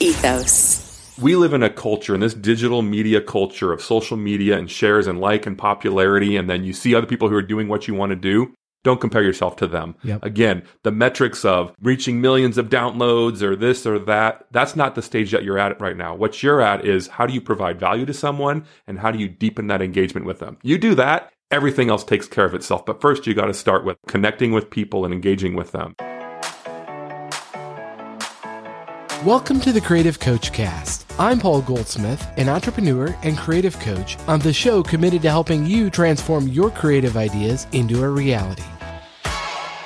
ethos. 0.00 0.84
We 1.20 1.34
live 1.34 1.52
in 1.52 1.64
a 1.64 1.70
culture, 1.70 2.14
in 2.14 2.20
this 2.20 2.34
digital 2.34 2.82
media 2.82 3.20
culture 3.20 3.72
of 3.72 3.82
social 3.82 4.16
media 4.16 4.56
and 4.56 4.70
shares 4.70 5.06
and 5.08 5.20
like 5.20 5.46
and 5.46 5.58
popularity, 5.58 6.36
and 6.36 6.48
then 6.48 6.62
you 6.62 6.72
see 6.72 6.94
other 6.94 7.06
people 7.06 7.28
who 7.28 7.34
are 7.34 7.42
doing 7.42 7.68
what 7.68 7.88
you 7.88 7.94
want 7.94 8.10
to 8.10 8.16
do. 8.16 8.54
Don't 8.84 9.00
compare 9.00 9.24
yourself 9.24 9.56
to 9.56 9.66
them. 9.66 9.96
Yep. 10.04 10.24
Again, 10.24 10.62
the 10.84 10.92
metrics 10.92 11.44
of 11.44 11.74
reaching 11.82 12.20
millions 12.20 12.56
of 12.56 12.68
downloads 12.68 13.42
or 13.42 13.56
this 13.56 13.84
or 13.84 13.98
that, 13.98 14.46
that's 14.52 14.76
not 14.76 14.94
the 14.94 15.02
stage 15.02 15.32
that 15.32 15.42
you're 15.42 15.58
at 15.58 15.80
right 15.80 15.96
now. 15.96 16.14
What 16.14 16.40
you're 16.42 16.60
at 16.60 16.84
is 16.84 17.08
how 17.08 17.26
do 17.26 17.34
you 17.34 17.40
provide 17.40 17.80
value 17.80 18.06
to 18.06 18.14
someone 18.14 18.64
and 18.86 19.00
how 19.00 19.10
do 19.10 19.18
you 19.18 19.28
deepen 19.28 19.66
that 19.66 19.82
engagement 19.82 20.26
with 20.26 20.38
them? 20.38 20.58
You 20.62 20.78
do 20.78 20.94
that, 20.94 21.32
everything 21.50 21.90
else 21.90 22.04
takes 22.04 22.28
care 22.28 22.44
of 22.44 22.54
itself. 22.54 22.86
But 22.86 23.00
first, 23.00 23.26
you 23.26 23.34
got 23.34 23.46
to 23.46 23.54
start 23.54 23.84
with 23.84 23.96
connecting 24.06 24.52
with 24.52 24.70
people 24.70 25.04
and 25.04 25.12
engaging 25.12 25.56
with 25.56 25.72
them. 25.72 25.96
Welcome 29.24 29.58
to 29.62 29.72
the 29.72 29.80
Creative 29.80 30.20
Coach 30.20 30.52
Cast. 30.52 31.12
I'm 31.18 31.40
Paul 31.40 31.60
Goldsmith, 31.62 32.24
an 32.36 32.48
entrepreneur 32.48 33.16
and 33.24 33.36
creative 33.36 33.76
coach 33.80 34.16
on 34.28 34.38
the 34.38 34.52
show 34.52 34.80
committed 34.80 35.22
to 35.22 35.30
helping 35.30 35.66
you 35.66 35.90
transform 35.90 36.46
your 36.46 36.70
creative 36.70 37.16
ideas 37.16 37.66
into 37.72 38.04
a 38.04 38.08
reality. 38.08 38.62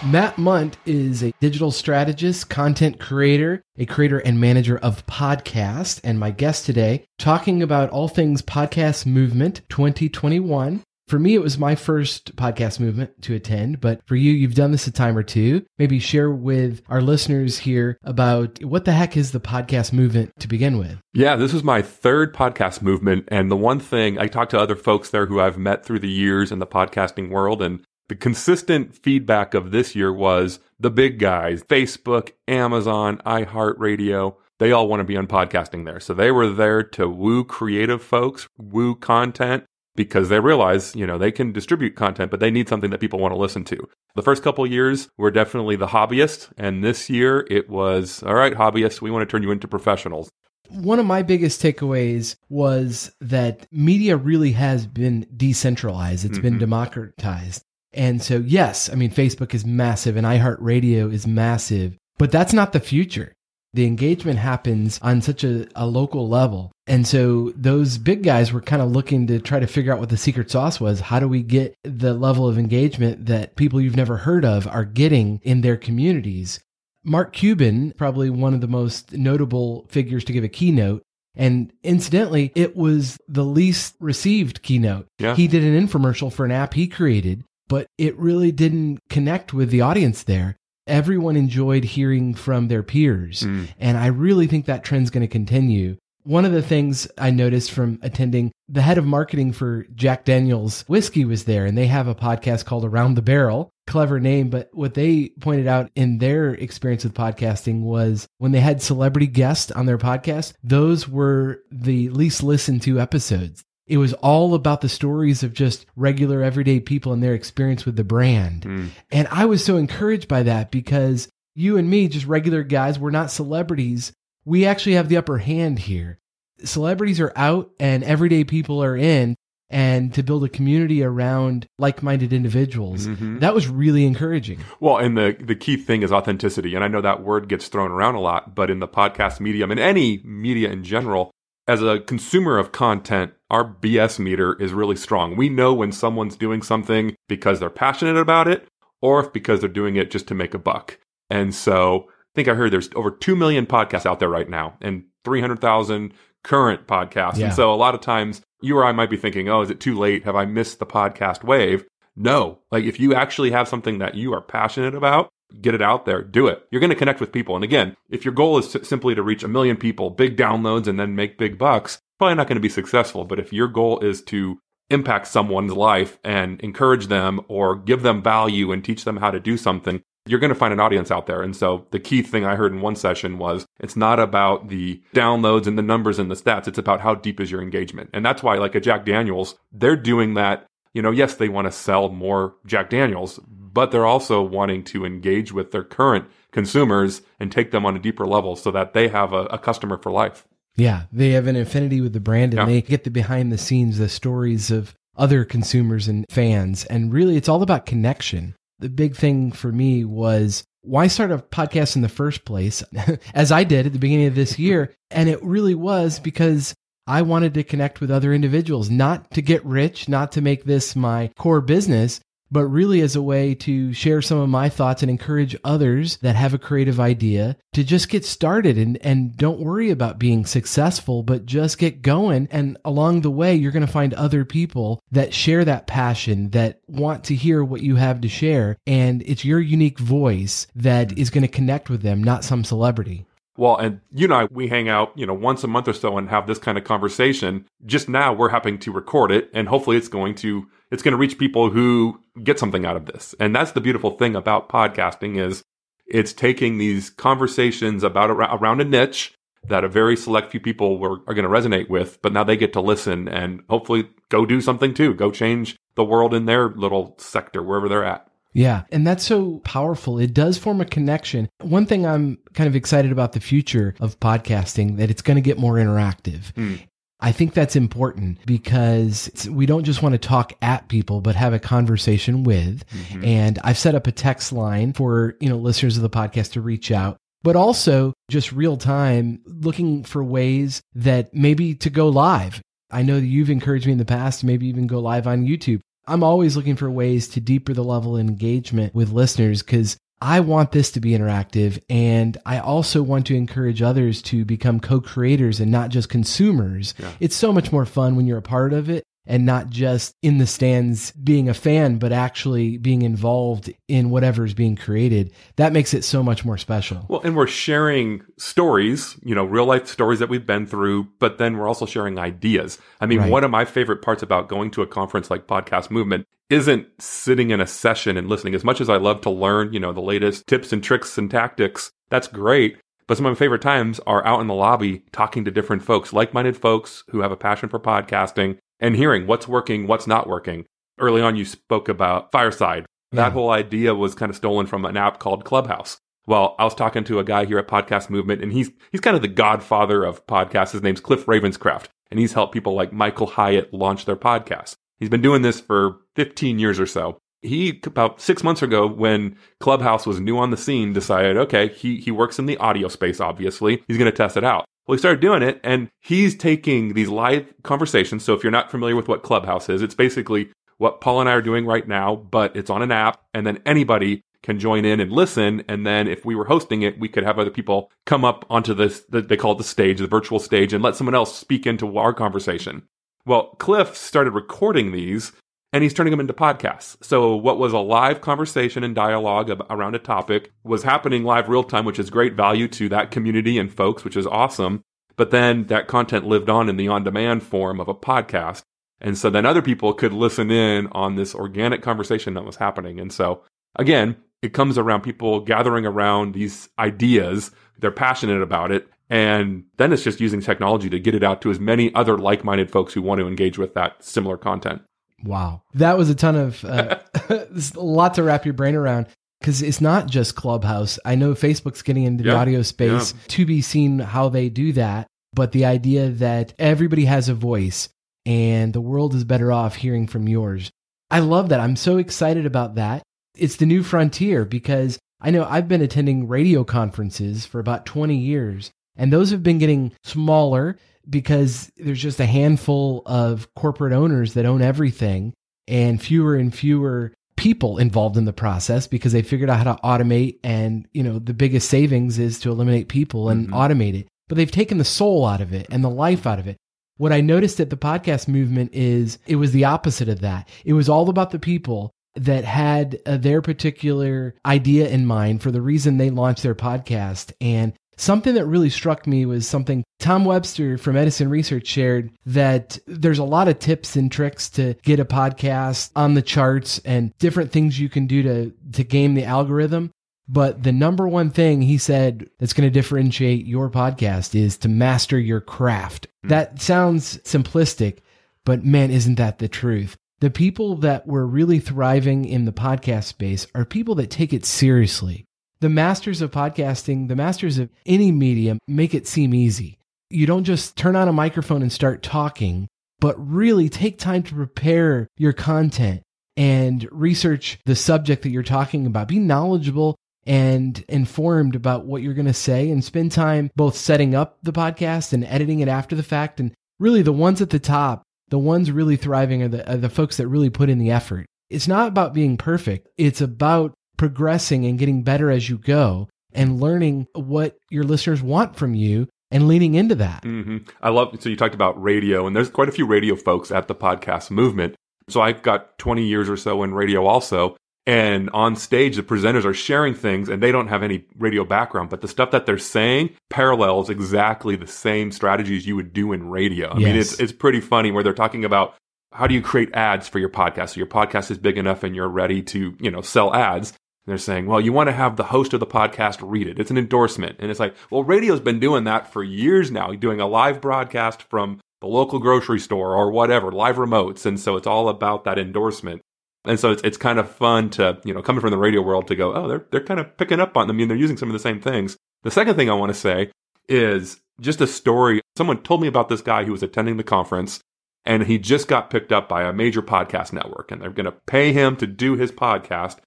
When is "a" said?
1.22-1.32, 3.78-3.86, 14.86-14.90, 65.44-65.66, 65.74-65.86, 80.44-80.48, 102.06-102.14, 130.44-130.48, 138.14-138.20, 141.82-142.00, 150.54-150.58, 157.72-157.76, 169.42-169.48, 188.76-188.80, 197.96-198.00, 199.32-199.46, 199.46-199.58, 211.30-211.38, 223.16-223.22, 226.52-226.58, 245.62-245.68, 258.82-258.84, 259.84-259.88, 270.82-270.84, 281.54-281.58, 284.06-284.12, 308.38-308.42, 311.48-311.54, 324.82-324.86, 327.60-327.66, 337.32-337.36, 347.18-347.24, 387.72-387.78, 389.94-389.98, 397.88-397.94, 416.10-416.14, 417.28-417.80, 427.28-427.34, 442.20-442.26, 473.18-473.24, 474.98-475.04, 501.06-501.12, 532.68-532.72, 560.20-560.26, 574.60-574.66, 579.42-579.52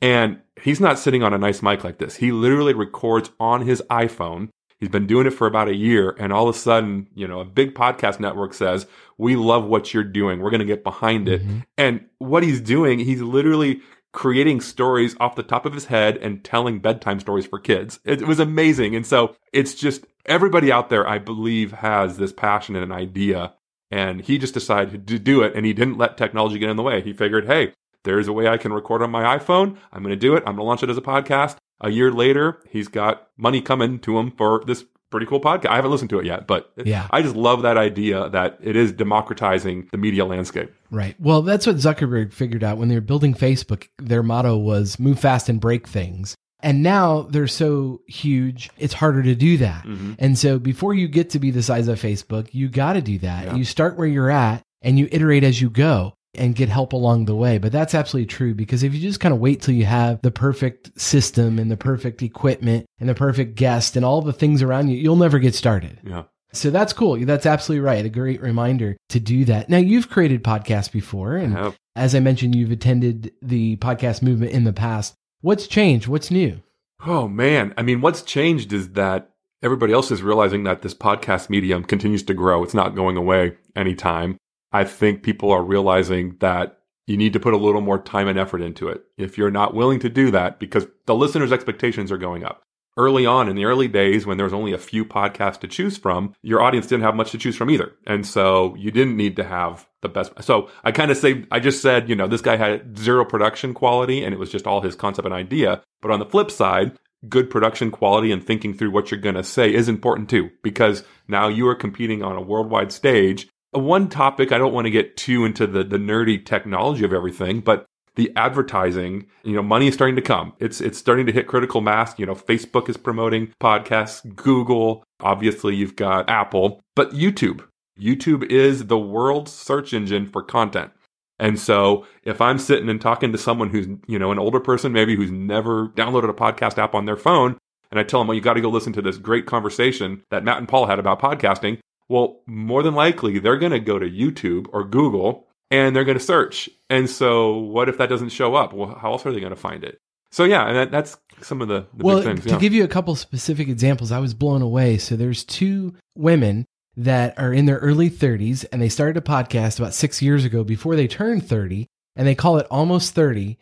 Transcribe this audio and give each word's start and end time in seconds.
And 0.00 0.40
he's 0.60 0.80
not 0.80 0.98
sitting 0.98 1.22
on 1.22 1.34
a 1.34 1.38
nice 1.38 1.62
mic 1.62 1.84
like 1.84 1.98
this. 1.98 2.16
He 2.16 2.32
literally 2.32 2.74
records 2.74 3.30
on 3.38 3.62
his 3.62 3.82
iPhone. 3.90 4.48
He's 4.78 4.88
been 4.88 5.06
doing 5.06 5.26
it 5.26 5.34
for 5.34 5.46
about 5.46 5.68
a 5.68 5.74
year. 5.74 6.16
And 6.18 6.32
all 6.32 6.48
of 6.48 6.54
a 6.54 6.58
sudden, 6.58 7.08
you 7.14 7.28
know, 7.28 7.40
a 7.40 7.44
big 7.44 7.74
podcast 7.74 8.18
network 8.18 8.54
says, 8.54 8.86
we 9.18 9.36
love 9.36 9.66
what 9.66 9.92
you're 9.92 10.02
doing. 10.04 10.40
We're 10.40 10.50
going 10.50 10.60
to 10.60 10.66
get 10.66 10.82
behind 10.82 11.28
it. 11.28 11.42
Mm-hmm. 11.42 11.58
And 11.76 12.06
what 12.18 12.42
he's 12.42 12.62
doing, 12.62 12.98
he's 12.98 13.20
literally 13.20 13.82
creating 14.12 14.60
stories 14.60 15.14
off 15.20 15.36
the 15.36 15.42
top 15.42 15.66
of 15.66 15.74
his 15.74 15.86
head 15.86 16.16
and 16.16 16.42
telling 16.42 16.80
bedtime 16.80 17.20
stories 17.20 17.46
for 17.46 17.58
kids. 17.58 18.00
It, 18.04 18.26
was 18.26 18.40
amazing. 18.40 18.96
And 18.96 19.06
so 19.06 19.36
it's 19.52 19.74
just 19.74 20.06
everybody 20.26 20.72
out 20.72 20.88
there, 20.88 21.06
I 21.06 21.18
believe, 21.18 21.72
has 21.72 22.16
this 22.16 22.32
passion 22.32 22.74
and 22.74 22.84
an 22.84 22.92
idea. 22.92 23.54
And 23.90 24.20
he 24.20 24.38
just 24.38 24.54
decided 24.54 25.06
to 25.06 25.18
do 25.18 25.42
it 25.42 25.54
and 25.54 25.66
he 25.66 25.72
didn't 25.72 25.98
let 25.98 26.16
technology 26.16 26.58
get 26.58 26.70
in 26.70 26.76
the 26.76 26.82
way. 26.82 27.02
He 27.02 27.12
figured, 27.12 27.46
hey, 27.46 27.74
there's 28.04 28.28
a 28.28 28.32
way 28.32 28.48
I 28.48 28.56
can 28.56 28.72
record 28.72 29.02
on 29.02 29.10
my 29.10 29.38
iPhone. 29.38 29.76
I'm 29.92 30.02
going 30.02 30.14
to 30.14 30.16
do 30.16 30.34
it. 30.34 30.40
I'm 30.40 30.56
going 30.56 30.58
to 30.58 30.62
launch 30.64 30.82
it 30.82 30.90
as 30.90 30.96
a 30.96 31.02
podcast. 31.02 31.56
A 31.80 31.90
year 31.90 32.12
later, 32.12 32.62
he's 32.68 32.88
got 32.88 33.28
money 33.36 33.60
coming 33.60 33.98
to 34.00 34.18
him 34.18 34.30
for 34.32 34.62
this 34.66 34.84
pretty 35.10 35.26
cool 35.26 35.40
podcast. 35.40 35.66
I 35.66 35.76
haven't 35.76 35.90
listened 35.90 36.10
to 36.10 36.18
it 36.18 36.26
yet, 36.26 36.46
but 36.46 36.72
yeah. 36.76 37.08
I 37.10 37.22
just 37.22 37.36
love 37.36 37.62
that 37.62 37.76
idea 37.76 38.28
that 38.30 38.58
it 38.62 38.76
is 38.76 38.92
democratizing 38.92 39.88
the 39.90 39.98
media 39.98 40.24
landscape. 40.24 40.72
Right. 40.90 41.16
Well, 41.18 41.42
that's 41.42 41.66
what 41.66 41.76
Zuckerberg 41.76 42.32
figured 42.32 42.64
out 42.64 42.78
when 42.78 42.88
they 42.88 42.94
were 42.94 43.00
building 43.00 43.34
Facebook. 43.34 43.88
Their 43.98 44.22
motto 44.22 44.56
was 44.56 44.98
move 44.98 45.18
fast 45.18 45.48
and 45.48 45.60
break 45.60 45.88
things. 45.88 46.34
And 46.62 46.82
now 46.82 47.22
they're 47.22 47.48
so 47.48 48.02
huge, 48.06 48.70
it's 48.78 48.92
harder 48.92 49.22
to 49.22 49.34
do 49.34 49.56
that. 49.58 49.84
Mm-hmm. 49.84 50.14
And 50.18 50.38
so 50.38 50.58
before 50.58 50.92
you 50.92 51.08
get 51.08 51.30
to 51.30 51.38
be 51.38 51.50
the 51.50 51.62
size 51.62 51.88
of 51.88 52.00
Facebook, 52.00 52.48
you 52.52 52.68
got 52.68 52.92
to 52.92 53.00
do 53.00 53.18
that. 53.20 53.46
Yeah. 53.46 53.54
You 53.56 53.64
start 53.64 53.96
where 53.96 54.06
you're 54.06 54.30
at 54.30 54.62
and 54.82 54.98
you 54.98 55.08
iterate 55.10 55.42
as 55.42 55.60
you 55.60 55.70
go 55.70 56.14
and 56.34 56.54
get 56.54 56.68
help 56.68 56.92
along 56.92 57.24
the 57.24 57.34
way. 57.34 57.58
But 57.58 57.72
that's 57.72 57.94
absolutely 57.94 58.26
true 58.26 58.54
because 58.54 58.82
if 58.82 58.94
you 58.94 59.00
just 59.00 59.20
kind 59.20 59.34
of 59.34 59.40
wait 59.40 59.62
till 59.62 59.74
you 59.74 59.84
have 59.84 60.22
the 60.22 60.30
perfect 60.30 60.98
system 61.00 61.58
and 61.58 61.70
the 61.70 61.76
perfect 61.76 62.22
equipment 62.22 62.86
and 62.98 63.08
the 63.08 63.14
perfect 63.14 63.56
guest 63.56 63.96
and 63.96 64.04
all 64.04 64.22
the 64.22 64.32
things 64.32 64.62
around 64.62 64.88
you, 64.88 64.96
you'll 64.96 65.16
never 65.16 65.38
get 65.38 65.54
started. 65.54 65.98
Yeah. 66.04 66.24
So 66.52 66.70
that's 66.70 66.92
cool. 66.92 67.16
That's 67.24 67.46
absolutely 67.46 67.84
right. 67.84 68.04
A 68.04 68.08
great 68.08 68.40
reminder 68.40 68.96
to 69.10 69.20
do 69.20 69.44
that. 69.44 69.68
Now, 69.68 69.78
you've 69.78 70.10
created 70.10 70.42
podcasts 70.42 70.90
before. 70.90 71.36
And 71.36 71.56
I 71.56 71.72
as 71.94 72.14
I 72.14 72.20
mentioned, 72.20 72.54
you've 72.54 72.72
attended 72.72 73.32
the 73.40 73.76
podcast 73.76 74.22
movement 74.22 74.52
in 74.52 74.64
the 74.64 74.72
past. 74.72 75.14
What's 75.42 75.66
changed? 75.66 76.08
What's 76.08 76.30
new? 76.30 76.60
Oh, 77.06 77.28
man. 77.28 77.72
I 77.76 77.82
mean, 77.82 78.00
what's 78.00 78.22
changed 78.22 78.72
is 78.72 78.90
that 78.90 79.30
everybody 79.62 79.92
else 79.92 80.10
is 80.10 80.22
realizing 80.22 80.64
that 80.64 80.82
this 80.82 80.94
podcast 80.94 81.50
medium 81.50 81.84
continues 81.84 82.22
to 82.24 82.34
grow. 82.34 82.64
It's 82.64 82.74
not 82.74 82.94
going 82.94 83.16
away 83.16 83.56
anytime. 83.76 84.36
I 84.72 84.84
think 84.84 85.22
people 85.22 85.50
are 85.50 85.62
realizing 85.62 86.36
that 86.40 86.78
you 87.06 87.16
need 87.16 87.32
to 87.32 87.40
put 87.40 87.54
a 87.54 87.58
little 87.58 87.80
more 87.80 87.98
time 87.98 88.28
and 88.28 88.38
effort 88.38 88.62
into 88.62 88.88
it. 88.88 89.04
If 89.16 89.36
you're 89.36 89.50
not 89.50 89.74
willing 89.74 89.98
to 90.00 90.08
do 90.08 90.30
that, 90.30 90.60
because 90.60 90.86
the 91.06 91.14
listener's 91.14 91.52
expectations 91.52 92.12
are 92.12 92.18
going 92.18 92.44
up. 92.44 92.62
Early 92.96 93.24
on 93.24 93.48
in 93.48 93.56
the 93.56 93.64
early 93.64 93.88
days, 93.88 94.26
when 94.26 94.36
there 94.36 94.44
was 94.44 94.52
only 94.52 94.72
a 94.72 94.78
few 94.78 95.04
podcasts 95.04 95.60
to 95.60 95.68
choose 95.68 95.96
from, 95.96 96.34
your 96.42 96.60
audience 96.60 96.86
didn't 96.86 97.04
have 97.04 97.14
much 97.14 97.30
to 97.30 97.38
choose 97.38 97.56
from 97.56 97.70
either. 97.70 97.92
And 98.06 98.26
so 98.26 98.74
you 98.76 98.90
didn't 98.90 99.16
need 99.16 99.36
to 99.36 99.44
have 99.44 99.88
the 100.02 100.08
best. 100.08 100.32
So 100.42 100.68
I 100.84 100.92
kind 100.92 101.10
of 101.10 101.16
say, 101.16 101.44
I 101.50 101.60
just 101.60 101.82
said, 101.82 102.08
you 102.08 102.16
know, 102.16 102.26
this 102.26 102.42
guy 102.42 102.56
had 102.56 102.98
zero 102.98 103.24
production 103.24 103.74
quality 103.74 104.22
and 104.22 104.34
it 104.34 104.38
was 104.38 104.50
just 104.50 104.66
all 104.66 104.80
his 104.80 104.96
concept 104.96 105.26
and 105.26 105.34
idea. 105.34 105.82
But 106.02 106.10
on 106.10 106.18
the 106.18 106.26
flip 106.26 106.50
side, 106.50 106.98
good 107.28 107.48
production 107.48 107.90
quality 107.90 108.32
and 108.32 108.44
thinking 108.44 108.74
through 108.74 108.90
what 108.90 109.10
you're 109.10 109.20
going 109.20 109.34
to 109.34 109.44
say 109.44 109.72
is 109.72 109.88
important 109.88 110.28
too, 110.28 110.50
because 110.62 111.04
now 111.28 111.48
you 111.48 111.66
are 111.68 111.74
competing 111.74 112.22
on 112.22 112.36
a 112.36 112.42
worldwide 112.42 112.92
stage 112.92 113.48
one 113.72 114.08
topic, 114.08 114.52
I 114.52 114.58
don't 114.58 114.72
want 114.72 114.86
to 114.86 114.90
get 114.90 115.16
too 115.16 115.44
into 115.44 115.66
the, 115.66 115.84
the 115.84 115.98
nerdy 115.98 116.44
technology 116.44 117.04
of 117.04 117.12
everything, 117.12 117.60
but 117.60 117.86
the 118.16 118.32
advertising, 118.36 119.26
you 119.44 119.54
know, 119.54 119.62
money 119.62 119.88
is 119.88 119.94
starting 119.94 120.16
to 120.16 120.22
come. 120.22 120.52
It's 120.58 120.80
it's 120.80 120.98
starting 120.98 121.26
to 121.26 121.32
hit 121.32 121.46
critical 121.46 121.80
mass. 121.80 122.18
You 122.18 122.26
know, 122.26 122.34
Facebook 122.34 122.88
is 122.88 122.96
promoting 122.96 123.52
podcasts, 123.60 124.34
Google, 124.34 125.04
obviously 125.20 125.76
you've 125.76 125.96
got 125.96 126.28
Apple, 126.28 126.80
but 126.96 127.12
YouTube. 127.12 127.64
YouTube 127.98 128.44
is 128.50 128.86
the 128.86 128.98
world's 128.98 129.52
search 129.52 129.92
engine 129.92 130.26
for 130.26 130.42
content. 130.42 130.90
And 131.38 131.58
so 131.58 132.06
if 132.22 132.40
I'm 132.40 132.58
sitting 132.58 132.88
and 132.88 133.00
talking 133.00 133.32
to 133.32 133.38
someone 133.38 133.70
who's, 133.70 133.86
you 134.06 134.18
know, 134.18 134.30
an 134.32 134.38
older 134.38 134.60
person 134.60 134.92
maybe 134.92 135.16
who's 135.16 135.30
never 135.30 135.88
downloaded 135.88 136.28
a 136.28 136.34
podcast 136.34 136.78
app 136.78 136.94
on 136.94 137.06
their 137.06 137.16
phone, 137.16 137.56
and 137.90 137.98
I 137.98 138.02
tell 138.02 138.20
them, 138.20 138.28
well, 138.28 138.34
you 138.34 138.40
got 138.40 138.54
to 138.54 138.60
go 138.60 138.68
listen 138.68 138.92
to 138.94 139.02
this 139.02 139.16
great 139.16 139.46
conversation 139.46 140.22
that 140.30 140.44
Matt 140.44 140.58
and 140.58 140.68
Paul 140.68 140.86
had 140.86 140.98
about 140.98 141.20
podcasting. 141.20 141.78
Well, 142.10 142.40
more 142.44 142.82
than 142.82 142.94
likely, 142.94 143.38
they're 143.38 143.56
going 143.56 143.70
to 143.70 143.78
go 143.78 143.96
to 144.00 144.10
YouTube 144.10 144.66
or 144.72 144.82
Google 144.82 145.46
and 145.70 145.94
they're 145.94 146.04
going 146.04 146.18
to 146.18 146.24
search. 146.24 146.68
And 146.90 147.08
so, 147.08 147.56
what 147.56 147.88
if 147.88 147.98
that 147.98 148.08
doesn't 148.08 148.30
show 148.30 148.56
up? 148.56 148.72
Well, 148.72 148.98
how 149.00 149.12
else 149.12 149.24
are 149.24 149.32
they 149.32 149.38
going 149.38 149.54
to 149.54 149.56
find 149.56 149.84
it? 149.84 150.00
So, 150.32 150.42
yeah, 150.42 150.66
and 150.66 150.76
that, 150.76 150.90
that's 150.90 151.16
some 151.40 151.62
of 151.62 151.68
the, 151.68 151.86
the 151.94 152.04
well, 152.04 152.20
things. 152.20 152.44
To 152.46 152.58
give 152.58 152.72
you 152.72 152.82
a 152.82 152.88
couple 152.88 153.14
specific 153.14 153.68
examples, 153.68 154.10
I 154.10 154.18
was 154.18 154.34
blown 154.34 154.60
away. 154.60 154.98
So, 154.98 155.14
there's 155.14 155.44
two 155.44 155.94
women 156.16 156.66
that 156.96 157.38
are 157.38 157.52
in 157.52 157.66
their 157.66 157.78
early 157.78 158.10
30s 158.10 158.66
and 158.72 158.82
they 158.82 158.88
started 158.88 159.16
a 159.16 159.20
podcast 159.20 159.78
about 159.78 159.94
six 159.94 160.20
years 160.20 160.44
ago 160.44 160.64
before 160.64 160.96
they 160.96 161.06
turned 161.06 161.48
30, 161.48 161.86
and 162.16 162.26
they 162.26 162.34
call 162.34 162.58
it 162.58 162.66
Almost 162.72 163.14
30. 163.14 163.56